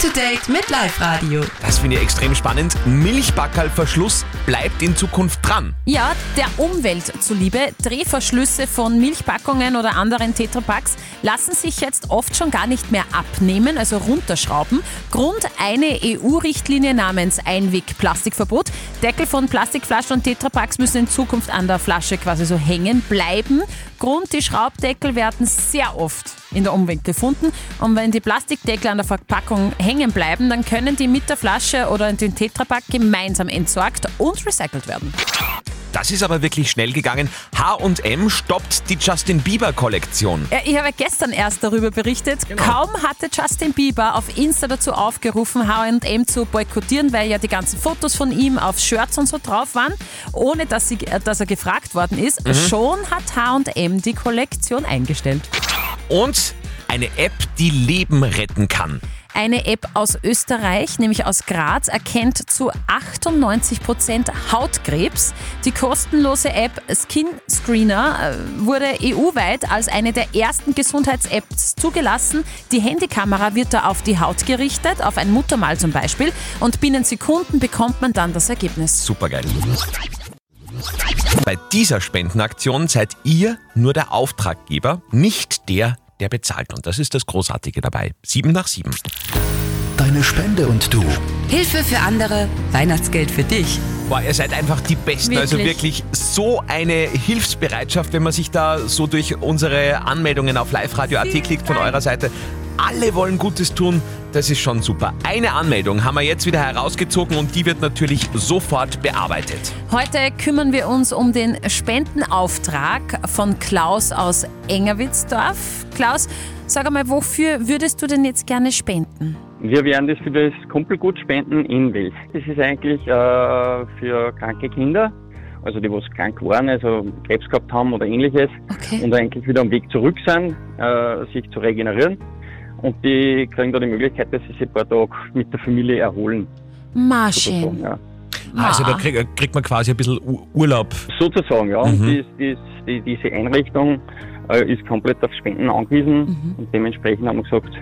To 0.10 0.20
date 0.20 0.50
mit 0.50 0.70
Live 0.70 1.02
Radio. 1.02 1.44
Das 1.62 1.78
finde 1.78 1.98
ich 1.98 2.02
extrem 2.02 2.34
spannend. 2.34 2.74
Milchbackerlverschluss 2.86 4.26
bleibt 4.46 4.82
in 4.82 4.96
Zukunft 4.96 5.40
dran. 5.44 5.76
Ja, 5.86 6.16
der 6.38 6.48
Umwelt 6.58 7.12
zuliebe, 7.22 7.74
Drehverschlüsse 7.84 8.66
von 8.66 9.00
Milchpackungen 9.00 9.76
oder 9.76 9.96
anderen 9.96 10.34
Tetrapacks 10.34 10.96
lassen 11.22 11.54
sich 11.54 11.82
jetzt 11.82 12.10
oft 12.10 12.36
schon 12.36 12.50
gar 12.50 12.66
nicht 12.66 12.92
mehr 12.92 13.04
abnehmen, 13.12 13.78
also 13.78 13.98
runterschrauben. 13.98 14.82
Grund 15.12 15.46
eine 15.60 16.00
EU-Richtlinie 16.04 16.94
namens 16.94 17.40
Einwegplastikverbot. 17.44 18.72
Deckel 19.04 19.28
von 19.28 19.48
Plastikflaschen 19.48 20.18
und 20.18 20.24
Tetrapacks 20.24 20.78
müssen 20.80 20.98
in 20.98 21.08
Zukunft 21.08 21.52
an 21.52 21.68
der 21.68 21.78
Flasche 21.78 22.18
quasi 22.18 22.46
so 22.46 22.58
hängen 22.58 23.02
bleiben. 23.02 23.62
Grund, 24.00 24.32
die 24.34 24.42
Schraubdeckel 24.42 25.16
werden 25.16 25.46
sehr 25.46 25.98
oft 25.98 26.28
in 26.52 26.64
der 26.64 26.74
Umwelt 26.74 27.04
gefunden. 27.04 27.52
Und 27.80 27.96
wenn 27.96 28.12
die 28.12 28.22
Plastikdeckel 28.22 28.90
an 28.90 28.98
der 28.98 29.06
Verpackung 29.06 29.74
hängen 29.78 30.12
bleiben, 30.12 30.50
dann 30.50 30.66
können 30.66 30.96
die 30.96 31.08
mit 31.08 31.30
der 31.30 31.38
Flasche 31.38 31.90
oder 31.90 32.12
dem 32.14 32.34
Tetrapack 32.34 32.84
gemeinsam 32.90 33.50
entsorgt 33.50 34.08
und 34.18 34.46
recycelt 34.46 34.88
werden. 34.88 35.14
Das 35.92 36.12
ist 36.12 36.22
aber 36.22 36.42
wirklich 36.42 36.70
schnell 36.70 36.94
gegangen. 36.94 37.30
H&M 37.58 38.30
stoppt 38.30 38.90
die 38.90 38.98
Justin 39.00 39.42
Bieber 39.42 39.74
Kollektion. 39.74 40.48
Ja, 40.52 40.60
ich 40.64 40.78
habe 40.78 40.92
gestern 40.96 41.32
erst 41.32 41.64
darüber 41.64 41.90
berichtet. 41.90 42.42
Kaum 42.58 42.90
hatte 43.02 43.28
Justin 43.32 43.74
Bieber 43.74 44.16
auf 44.16 44.38
Insta 44.38 44.68
dazu 44.68 44.94
aufgerufen, 44.94 45.68
H&M 45.68 46.28
zu 46.28 46.46
boykottieren, 46.46 47.12
weil 47.12 47.30
ja 47.30 47.40
die 47.40 47.48
ganzen 47.48 47.80
Fotos 47.80 48.16
von 48.16 48.32
ihm 48.32 48.60
auf 48.60 48.80
Shirts 48.80 49.18
und 49.18 49.28
so 49.28 49.40
drauf 49.42 49.74
waren, 49.74 49.94
ohne 50.32 50.68
dass, 50.68 50.90
sie, 50.90 51.00
äh, 51.08 51.20
dass 51.20 51.40
er 51.40 51.48
gefragt 51.48 51.96
worden 51.96 52.20
ist. 52.20 52.46
Mhm. 52.46 52.54
Schon 52.54 53.00
hat 53.10 53.36
H&M 53.36 53.89
die 53.98 54.14
Kollektion 54.14 54.86
eingestellt. 54.86 55.42
Und 56.08 56.54
eine 56.88 57.08
App, 57.18 57.34
die 57.58 57.70
Leben 57.70 58.24
retten 58.24 58.68
kann. 58.68 59.02
Eine 59.34 59.68
App 59.68 59.88
aus 59.94 60.18
Österreich, 60.24 60.98
nämlich 60.98 61.26
aus 61.26 61.46
Graz, 61.46 61.88
erkennt 61.88 62.50
zu 62.50 62.72
98% 62.72 64.52
Hautkrebs. 64.52 65.34
Die 65.66 65.72
kostenlose 65.72 66.50
App 66.50 66.82
Skin 66.90 67.28
Screener 67.50 68.34
äh, 68.34 68.66
wurde 68.66 68.86
EU-weit 69.02 69.72
als 69.72 69.88
eine 69.88 70.14
der 70.14 70.36
ersten 70.36 70.74
Gesundheits-Apps 70.74 71.76
zugelassen. 71.76 72.44
Die 72.72 72.82
Handykamera 72.82 73.56
wird 73.56 73.74
da 73.74 73.84
auf 73.86 74.02
die 74.02 74.20
Haut 74.20 74.46
gerichtet, 74.46 75.02
auf 75.02 75.18
ein 75.18 75.32
Muttermal 75.32 75.78
zum 75.78 75.92
Beispiel, 75.92 76.34
und 76.60 76.82
binnen 76.82 77.04
Sekunden 77.04 77.60
bekommt 77.60 78.02
man 78.02 78.14
dann 78.14 78.34
das 78.34 78.50
Ergebnis. 78.50 79.06
Supergeil. 79.06 79.46
Bei 81.46 81.58
dieser 81.72 82.02
Spendenaktion 82.02 82.88
seid 82.88 83.16
ihr 83.24 83.58
nur 83.74 83.94
der 83.94 84.12
Auftraggeber, 84.12 85.02
nicht 85.12 85.70
der, 85.70 85.96
der 86.20 86.30
bezahlt. 86.30 86.74
Und 86.74 86.86
das 86.86 87.00
ist 87.00 87.14
das 87.14 87.26
Großartige 87.26 87.82
dabei. 87.82 88.12
Sieben 88.24 88.52
nach 88.52 88.68
sieben. 88.68 88.92
Deine 89.98 90.24
Spende 90.24 90.68
und 90.68 90.94
du. 90.94 91.04
Hilfe 91.48 91.84
für 91.84 92.00
andere, 92.00 92.48
Weihnachtsgeld 92.72 93.32
für 93.32 93.44
dich. 93.44 93.80
Boah, 94.10 94.22
ihr 94.22 94.34
seid 94.34 94.54
einfach 94.54 94.82
die 94.82 94.96
Besten. 94.96 95.38
Also 95.38 95.58
Wirklich. 95.58 96.04
wirklich 96.04 96.04
so 96.12 96.64
eine 96.68 97.08
Hilfsbereitschaft, 97.08 98.14
wenn 98.14 98.24
man 98.24 98.34
sich 98.34 98.52
da 98.52 98.80
so 98.80 99.08
durch 99.08 99.38
unsere 99.38 100.02
Anmeldungen 100.02 100.58
auf 100.58 100.72
Live-Radio.at 100.72 101.30
klickt 101.44 101.68
von 101.68 101.78
eurer 101.78 102.02
Seite. 102.02 102.32
Alle 102.78 103.14
wollen 103.14 103.38
Gutes 103.38 103.74
tun. 103.74 104.02
Das 104.32 104.52
ist 104.52 104.60
schon 104.60 104.84
super. 104.84 105.14
Eine 105.28 105.54
Anmeldung 105.54 106.04
haben 106.04 106.14
wir 106.14 106.22
jetzt 106.22 106.46
wieder 106.46 106.60
herausgezogen 106.60 107.36
und 107.36 107.56
die 107.56 107.66
wird 107.66 107.82
natürlich 107.82 108.30
sofort 108.36 109.02
bearbeitet. 109.02 109.74
Heute 109.92 110.20
kümmern 110.38 110.72
wir 110.72 110.88
uns 110.88 111.12
um 111.12 111.34
den 111.34 111.58
Spendenauftrag 111.68 113.28
von 113.28 113.58
Klaus 113.58 114.12
aus 114.12 114.48
Engerwitzdorf. 114.68 115.84
Klaus, 115.96 116.30
sag 116.68 116.86
einmal, 116.86 117.10
wofür 117.10 117.68
würdest 117.68 118.04
du 118.04 118.06
denn 118.06 118.24
jetzt 118.24 118.46
gerne 118.46 118.72
spenden? 118.72 119.36
Wir 119.62 119.84
werden 119.84 120.08
das 120.08 120.20
für 120.20 120.30
das 120.30 120.54
Kumpelgut 120.70 121.18
spenden 121.18 121.66
in 121.66 121.92
Wels. 121.92 122.14
Das 122.32 122.44
ist 122.46 122.60
eigentlich 122.60 123.02
äh, 123.08 123.86
für 124.00 124.32
kranke 124.38 124.70
Kinder, 124.70 125.12
also 125.64 125.80
die, 125.80 125.92
was 125.92 126.04
krank 126.16 126.40
waren, 126.44 126.70
also 126.70 127.04
Krebs 127.26 127.50
gehabt 127.50 127.72
haben 127.74 127.94
oder 127.94 128.06
ähnliches 128.06 128.50
und 129.04 129.12
eigentlich 129.12 129.48
wieder 129.48 129.62
am 129.62 129.72
Weg 129.72 129.90
zurück 129.92 130.16
sind, 130.28 130.56
äh, 130.78 131.26
sich 131.34 131.50
zu 131.50 131.60
regenerieren. 131.60 132.20
Und 132.82 132.96
die 133.04 133.48
kriegen 133.54 133.72
da 133.72 133.80
die 133.80 133.88
Möglichkeit, 133.88 134.32
dass 134.32 134.42
sie 134.44 134.54
sich 134.54 134.62
ein 134.62 134.74
paar 134.74 134.88
Tage 134.88 135.10
mit 135.34 135.52
der 135.52 135.60
Familie 135.60 136.00
erholen. 136.00 136.48
Marschin. 136.94 137.80
Ja. 137.82 137.98
Also 138.56 138.84
da 138.84 138.94
krieg, 138.94 139.28
kriegt 139.36 139.54
man 139.54 139.64
quasi 139.64 139.92
ein 139.92 139.98
bisschen 139.98 140.20
Urlaub. 140.54 140.94
Sozusagen, 141.20 141.70
ja. 141.70 141.86
Mhm. 141.86 141.94
Und 141.94 142.08
dies, 142.08 142.26
dies, 142.40 142.58
die, 142.88 143.02
diese 143.02 143.34
Einrichtung 143.34 144.00
äh, 144.50 144.72
ist 144.72 144.86
komplett 144.88 145.24
auf 145.24 145.32
Spenden 145.34 145.70
angewiesen 145.70 146.56
und 146.58 146.68
dementsprechend 146.74 147.28
haben 147.28 147.38
wir 147.38 147.44
gesagt, 147.44 147.76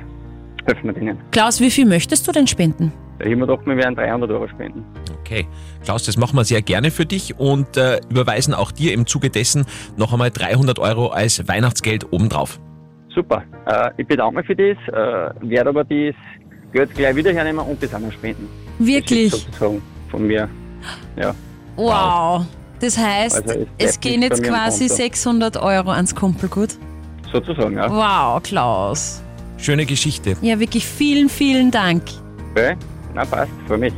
helfen 0.65 0.85
wir 0.85 0.93
denen. 0.93 1.17
Klaus, 1.31 1.61
wie 1.61 1.71
viel 1.71 1.85
möchtest 1.85 2.27
du 2.27 2.31
denn 2.31 2.47
spenden? 2.47 2.91
Da 3.19 3.25
haben 3.25 3.39
wir 3.39 3.47
gedacht, 3.47 3.65
wir 3.65 3.77
werden 3.77 3.95
300 3.95 4.29
Euro 4.29 4.47
spenden. 4.47 4.83
Okay. 5.21 5.47
Klaus, 5.83 6.03
das 6.03 6.17
machen 6.17 6.35
wir 6.35 6.43
sehr 6.43 6.61
gerne 6.61 6.91
für 6.91 7.05
dich 7.05 7.39
und 7.39 7.77
äh, 7.77 7.99
überweisen 8.09 8.53
auch 8.53 8.71
dir 8.71 8.93
im 8.93 9.07
Zuge 9.07 9.29
dessen 9.29 9.65
noch 9.95 10.11
einmal 10.13 10.29
300 10.29 10.77
Euro 10.79 11.07
als 11.07 11.47
Weihnachtsgeld 11.47 12.11
obendrauf. 12.11 12.59
Super. 13.17 13.43
Äh, 13.65 13.89
ich 13.97 14.07
bedanke 14.07 14.35
mich 14.35 14.45
für 14.45 14.55
das, 14.55 14.77
äh, 14.89 15.49
werde 15.49 15.69
aber 15.71 15.83
das 15.83 16.13
Geld 16.71 16.93
gleich 16.93 17.15
wieder 17.15 17.33
hernehmen 17.33 17.65
und 17.65 17.81
das 17.81 17.91
noch 17.93 18.11
spenden. 18.11 18.47
Wirklich? 18.77 19.31
Das 19.31 19.39
ist 19.39 19.45
sozusagen 19.47 19.81
von 20.11 20.27
mir. 20.27 20.47
Ja. 21.15 21.33
Wow. 21.75 22.45
Das 22.79 22.95
heißt, 22.95 23.47
Also 23.47 23.65
es 23.79 23.99
gehen 23.99 24.21
jetzt 24.21 24.43
quasi 24.43 24.87
Konto. 24.87 24.95
600 24.95 25.57
Euro 25.57 25.89
ans 25.89 26.13
Kumpelgut. 26.13 26.77
Sozusagen, 27.31 27.75
ja. 27.75 27.89
Wow, 27.89 28.43
Klaus. 28.43 29.23
Schöne 29.57 29.87
Geschichte. 29.87 30.37
Ja, 30.43 30.59
wirklich 30.59 30.85
vielen, 30.85 31.27
vielen 31.27 31.71
Dank. 31.71 32.03
Okay. 32.51 32.75
Na 33.15 33.25
passt, 33.25 33.51
freue 33.65 33.79
mich, 33.79 33.93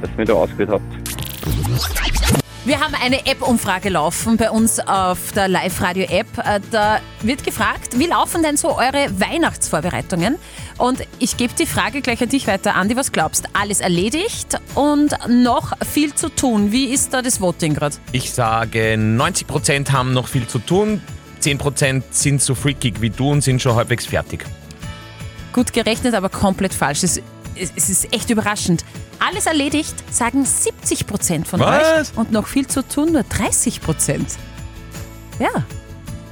dass 0.00 0.10
ihr 0.12 0.16
mich 0.16 0.28
da 0.28 0.32
ausgewählt 0.32 0.70
habt. 0.70 2.47
Wir 2.68 2.80
haben 2.80 2.94
eine 3.02 3.24
App-Umfrage 3.24 3.88
laufen 3.88 4.36
bei 4.36 4.50
uns 4.50 4.78
auf 4.78 5.32
der 5.32 5.48
Live-Radio-App. 5.48 6.26
Äh, 6.36 6.60
Da 6.70 7.00
wird 7.22 7.42
gefragt, 7.42 7.98
wie 7.98 8.04
laufen 8.04 8.42
denn 8.42 8.58
so 8.58 8.76
eure 8.76 9.08
Weihnachtsvorbereitungen? 9.18 10.36
Und 10.76 11.00
ich 11.18 11.38
gebe 11.38 11.54
die 11.54 11.64
Frage 11.64 12.02
gleich 12.02 12.20
an 12.20 12.28
dich 12.28 12.46
weiter, 12.46 12.74
Andi. 12.74 12.94
Was 12.94 13.10
glaubst 13.10 13.46
Alles 13.54 13.80
erledigt 13.80 14.60
und 14.74 15.16
noch 15.30 15.72
viel 15.90 16.14
zu 16.14 16.28
tun. 16.28 16.70
Wie 16.70 16.92
ist 16.92 17.14
da 17.14 17.22
das 17.22 17.40
Voting 17.40 17.72
gerade? 17.72 17.96
Ich 18.12 18.32
sage, 18.32 18.96
90% 18.98 19.90
haben 19.90 20.12
noch 20.12 20.28
viel 20.28 20.46
zu 20.46 20.58
tun, 20.58 21.00
10% 21.40 22.02
sind 22.10 22.42
so 22.42 22.54
freakig 22.54 23.00
wie 23.00 23.08
du 23.08 23.30
und 23.30 23.40
sind 23.40 23.62
schon 23.62 23.76
halbwegs 23.76 24.04
fertig. 24.04 24.44
Gut 25.54 25.72
gerechnet, 25.72 26.12
aber 26.14 26.28
komplett 26.28 26.74
falsch. 26.74 27.02
Es, 27.02 27.22
es, 27.54 27.72
es 27.74 27.88
ist 27.88 28.12
echt 28.12 28.28
überraschend. 28.28 28.84
Alles 29.18 29.46
erledigt, 29.46 29.94
sagen 30.12 30.44
70 30.44 31.06
Prozent 31.06 31.48
von 31.48 31.60
Was? 31.60 32.10
euch. 32.10 32.16
Und 32.16 32.32
noch 32.32 32.46
viel 32.46 32.66
zu 32.66 32.86
tun, 32.86 33.12
nur 33.12 33.24
30 33.24 33.80
Prozent. 33.80 34.36
Ja, 35.38 35.64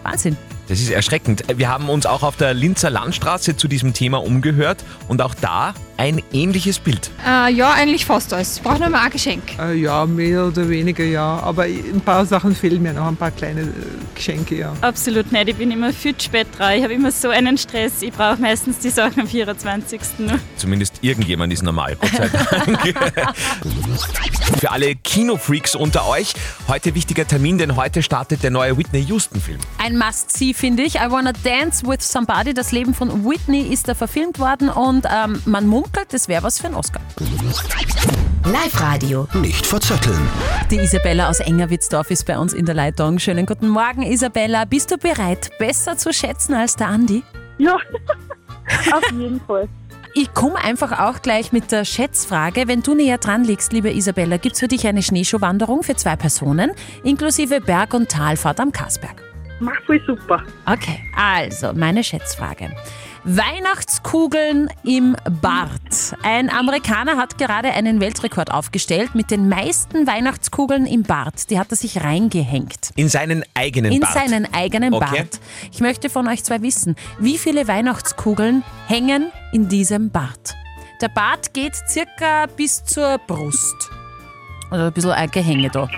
Wahnsinn. 0.03 0.37
Das 0.69 0.81
ist 0.81 0.91
erschreckend. 0.91 1.45
Wir 1.57 1.69
haben 1.69 1.89
uns 1.89 2.07
auch 2.07 2.23
auf 2.23 2.37
der 2.37 2.55
Linzer 2.55 2.91
Landstraße 2.91 3.57
zu 3.57 3.69
diesem 3.69 3.93
Thema 3.93 4.23
umgehört 4.23 4.83
und 5.09 5.23
auch 5.23 5.35
da 5.35 5.75
ein 5.97 6.23
ähnliches 6.33 6.79
Bild. 6.79 7.11
Äh, 7.27 7.53
ja, 7.53 7.73
eigentlich 7.73 8.05
fast 8.05 8.33
alles. 8.33 8.57
Ich 8.57 8.63
brauche 8.63 8.81
noch 8.81 8.91
mal 8.91 9.05
ein 9.05 9.11
Geschenk. 9.11 9.43
Äh, 9.59 9.75
ja, 9.75 10.05
mehr 10.05 10.47
oder 10.47 10.69
weniger 10.69 11.05
ja. 11.05 11.39
Aber 11.41 11.63
ein 11.63 12.01
paar 12.05 12.27
Sachen 12.27 12.55
fehlen 12.55 12.83
mir 12.83 12.93
noch, 12.93 13.07
ein 13.07 13.17
paar 13.17 13.31
kleine 13.31 13.63
äh, 13.63 13.67
Geschenke, 14.15 14.57
ja. 14.57 14.73
Absolut 14.83 15.33
nicht. 15.33 15.49
Ich 15.49 15.57
bin 15.57 15.71
immer 15.71 15.93
viel 15.93 16.17
zu 16.17 16.27
spät 16.27 16.47
dran. 16.57 16.75
Ich 16.75 16.83
habe 16.85 16.93
immer 16.93 17.11
so 17.11 17.31
einen 17.31 17.57
Stress. 17.57 18.03
Ich 18.03 18.13
brauche 18.13 18.41
meistens 18.41 18.79
die 18.79 18.91
Sachen 18.91 19.21
am 19.21 19.27
24. 19.27 20.01
nur. 20.19 20.39
Zumindest 20.57 20.99
irgendjemand 21.01 21.53
ist 21.53 21.63
normal, 21.63 21.97
Gott 21.97 22.11
sei 22.11 22.29
Dank. 22.29 22.95
Für 24.61 24.71
alle 24.71 24.95
Kinofreaks 24.95 25.75
unter 25.75 26.07
euch, 26.09 26.35
heute 26.69 26.95
wichtiger 26.95 27.27
Termin, 27.27 27.59
denn 27.59 27.77
heute 27.77 28.03
startet 28.03 28.43
der 28.43 28.51
neue 28.51 28.77
Whitney 28.79 29.03
Houston-Film. 29.05 29.59
Ein 29.79 29.99
Must-See, 29.99 30.55
finde 30.55 30.83
ich. 30.85 30.97
I 30.97 31.11
Wanna 31.11 31.33
Dance 31.33 31.87
with 31.87 32.01
Somebody. 32.01 32.55
Das 32.55 32.71
Leben 32.73 32.95
von 32.95 33.25
Whitney 33.25 33.63
ist 33.63 33.89
da 33.89 33.95
verfilmt 33.95 34.39
worden 34.39 34.69
und 34.69 35.07
ähm, 35.11 35.43
man 35.47 35.67
munkelt, 35.67 35.86
das 36.09 36.29
wäre 36.29 36.43
was 36.43 36.61
für 36.61 36.69
ein 36.69 36.75
Oscar. 36.75 37.01
Live-Radio. 38.45 39.27
Nicht 39.35 39.67
verzetteln. 39.67 40.29
Die 40.71 40.77
Isabella 40.77 41.29
aus 41.29 41.41
Engerwitzdorf 41.41 42.11
ist 42.11 42.27
bei 42.27 42.39
uns 42.39 42.53
in 42.53 42.65
der 42.65 42.75
Leitung. 42.75 43.19
Schönen 43.19 43.47
guten 43.47 43.69
Morgen, 43.69 44.03
Isabella. 44.03 44.65
Bist 44.65 44.91
du 44.91 44.99
bereit, 44.99 45.51
besser 45.59 45.97
zu 45.97 46.13
schätzen 46.13 46.55
als 46.55 46.77
der 46.77 46.89
Andi? 46.89 47.23
Ja, 47.59 47.75
auf 48.93 49.11
jeden 49.13 49.41
Fall. 49.41 49.69
Ich 50.15 50.33
komme 50.33 50.57
einfach 50.57 50.99
auch 50.99 51.21
gleich 51.21 51.53
mit 51.53 51.73
der 51.73 51.85
Schätzfrage. 51.85 52.69
Wenn 52.69 52.83
du 52.83 52.95
näher 52.95 53.19
dran 53.19 53.45
liegst, 53.45 53.73
liebe 53.73 53.93
Isabella, 53.93 54.39
gibt 54.39 54.55
es 54.55 54.61
für 54.61 54.69
dich 54.69 54.87
eine 54.87 55.03
Schneeschuhwanderung 55.03 55.83
für 55.83 55.95
zwei 55.95 56.17
Personen, 56.17 56.73
inklusive 57.05 57.61
Berg- 57.61 57.93
und 57.93 58.09
Talfahrt 58.09 58.61
am 58.61 58.73
Kasberg. 58.73 59.23
Mach 59.61 59.79
voll 59.85 60.01
super. 60.07 60.43
Okay, 60.65 61.01
also 61.15 61.73
meine 61.75 62.03
Schätzfrage. 62.03 62.71
Weihnachtskugeln 63.29 64.71
im 64.85 65.17
Bart. 65.43 66.15
Ein 66.23 66.49
Amerikaner 66.49 67.17
hat 67.17 67.39
gerade 67.39 67.73
einen 67.73 67.99
Weltrekord 68.01 68.53
aufgestellt 68.53 69.17
mit 69.17 69.33
den 69.33 69.49
meisten 69.49 70.07
Weihnachtskugeln 70.07 70.87
im 70.87 71.03
Bart. 71.03 71.51
Die 71.51 71.59
hat 71.59 71.73
er 71.73 71.77
sich 71.77 72.05
reingehängt. 72.05 72.91
In 72.95 73.09
seinen 73.09 73.43
eigenen 73.55 73.91
In 73.91 73.99
Bart. 74.01 74.13
seinen 74.15 74.47
eigenen 74.55 74.95
Okay. 74.95 75.23
Bart. 75.23 75.41
Ich 75.73 75.81
möchte 75.81 76.09
von 76.09 76.29
euch 76.29 76.45
zwei 76.45 76.63
wissen, 76.63 76.95
wie 77.19 77.37
viele 77.37 77.67
Weihnachtskugeln 77.67 78.63
hängen 78.87 79.33
in 79.53 79.69
diesem 79.69 80.11
Bart? 80.11 80.55
Der 81.01 81.09
Bart 81.09 81.53
geht 81.53 81.75
circa 81.89 82.47
bis 82.57 82.85
zur 82.85 83.19
Brust. 83.27 83.91
Also 84.71 84.85
ein 84.87 84.93
bisschen 84.93 85.11
ein 85.11 85.31
Gehänge 85.33 85.69
da. 85.71 85.89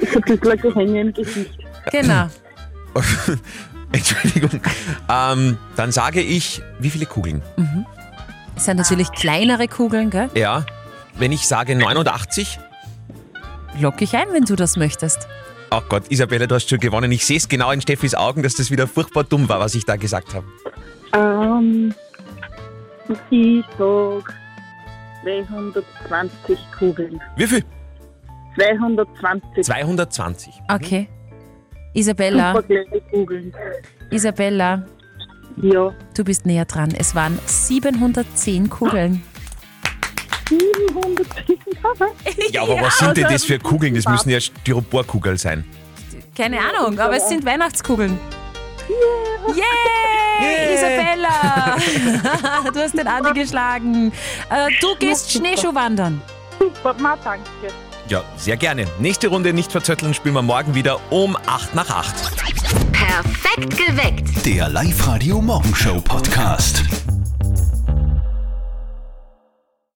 Ich 0.00 0.08
hab 0.08 0.16
ein 0.16 0.22
bisschen 0.38 0.50
ein 0.50 0.58
Gehänge 0.60 1.00
im 1.02 1.12
Gesicht. 1.14 1.56
Genau. 1.92 2.26
Entschuldigung. 3.92 4.60
Ähm, 5.08 5.58
dann 5.76 5.92
sage 5.92 6.20
ich, 6.20 6.62
wie 6.78 6.90
viele 6.90 7.06
Kugeln? 7.06 7.42
Mhm. 7.56 7.86
Das 8.54 8.66
sind 8.66 8.76
natürlich 8.76 9.10
kleinere 9.12 9.68
Kugeln, 9.68 10.10
gell? 10.10 10.30
Ja, 10.34 10.64
wenn 11.16 11.32
ich 11.32 11.46
sage 11.46 11.74
89. 11.74 12.58
Lock 13.80 14.02
ich 14.02 14.14
ein, 14.14 14.26
wenn 14.32 14.44
du 14.44 14.56
das 14.56 14.76
möchtest. 14.76 15.28
Oh 15.70 15.80
Gott, 15.88 16.04
Isabella, 16.10 16.46
du 16.46 16.56
hast 16.56 16.68
schon 16.68 16.80
gewonnen. 16.80 17.12
Ich 17.12 17.24
sehe 17.24 17.36
es 17.36 17.48
genau 17.48 17.70
in 17.70 17.80
Steffis 17.80 18.14
Augen, 18.14 18.42
dass 18.42 18.54
das 18.56 18.70
wieder 18.70 18.86
furchtbar 18.86 19.24
dumm 19.24 19.48
war, 19.48 19.60
was 19.60 19.74
ich 19.74 19.84
da 19.84 19.96
gesagt 19.96 20.34
habe. 20.34 20.44
Ähm, 21.12 21.94
ich 23.30 23.64
sag 23.78 24.34
220 25.22 26.58
Kugeln. 26.76 27.20
Wie 27.36 27.46
viel? 27.46 27.64
220. 28.56 29.64
220. 29.64 30.54
Okay. 30.68 31.08
Isabella. 31.92 32.54
Super. 32.54 33.40
Isabella. 34.10 34.84
Ja. 35.56 35.92
Du 36.16 36.24
bist 36.24 36.46
näher 36.46 36.64
dran. 36.64 36.94
Es 36.96 37.14
waren 37.14 37.38
710 37.46 38.70
Kugeln. 38.70 39.22
710 40.48 41.58
Ja, 42.52 42.62
aber 42.62 42.80
was 42.80 42.98
sind 42.98 43.16
denn 43.16 43.26
das 43.30 43.44
für 43.44 43.58
Kugeln? 43.58 43.94
Das 43.94 44.06
müssen 44.06 44.30
ja 44.30 44.40
Styroporkugeln 44.40 45.36
sein. 45.36 45.64
Keine 46.36 46.58
Ahnung, 46.58 46.98
aber 46.98 47.16
es 47.16 47.28
sind 47.28 47.44
Weihnachtskugeln. 47.44 48.18
Yeah! 49.48 49.64
Hey, 50.38 50.74
Isabella! 50.74 51.76
du 52.72 52.80
hast 52.80 52.96
den 52.96 53.06
Andi 53.06 53.32
geschlagen. 53.40 54.12
Äh, 54.48 54.68
du 54.80 54.94
gehst 54.98 55.30
Schneeschuh 55.30 55.74
wandern. 55.74 56.20
Super, 56.58 56.94
ma 56.98 57.16
danke. 57.16 57.44
Ja, 58.10 58.24
sehr 58.36 58.56
gerne. 58.56 58.86
Nächste 58.98 59.28
Runde 59.28 59.52
nicht 59.52 59.70
verzötteln 59.70 60.14
spielen 60.14 60.34
wir 60.34 60.42
morgen 60.42 60.74
wieder 60.74 60.98
um 61.10 61.36
8 61.46 61.76
nach 61.76 61.90
8. 61.90 62.12
Perfekt 62.92 63.76
geweckt. 63.78 64.44
Der 64.44 64.68
Live-Radio 64.68 65.40
Morgenshow 65.40 66.00
Podcast. 66.00 66.82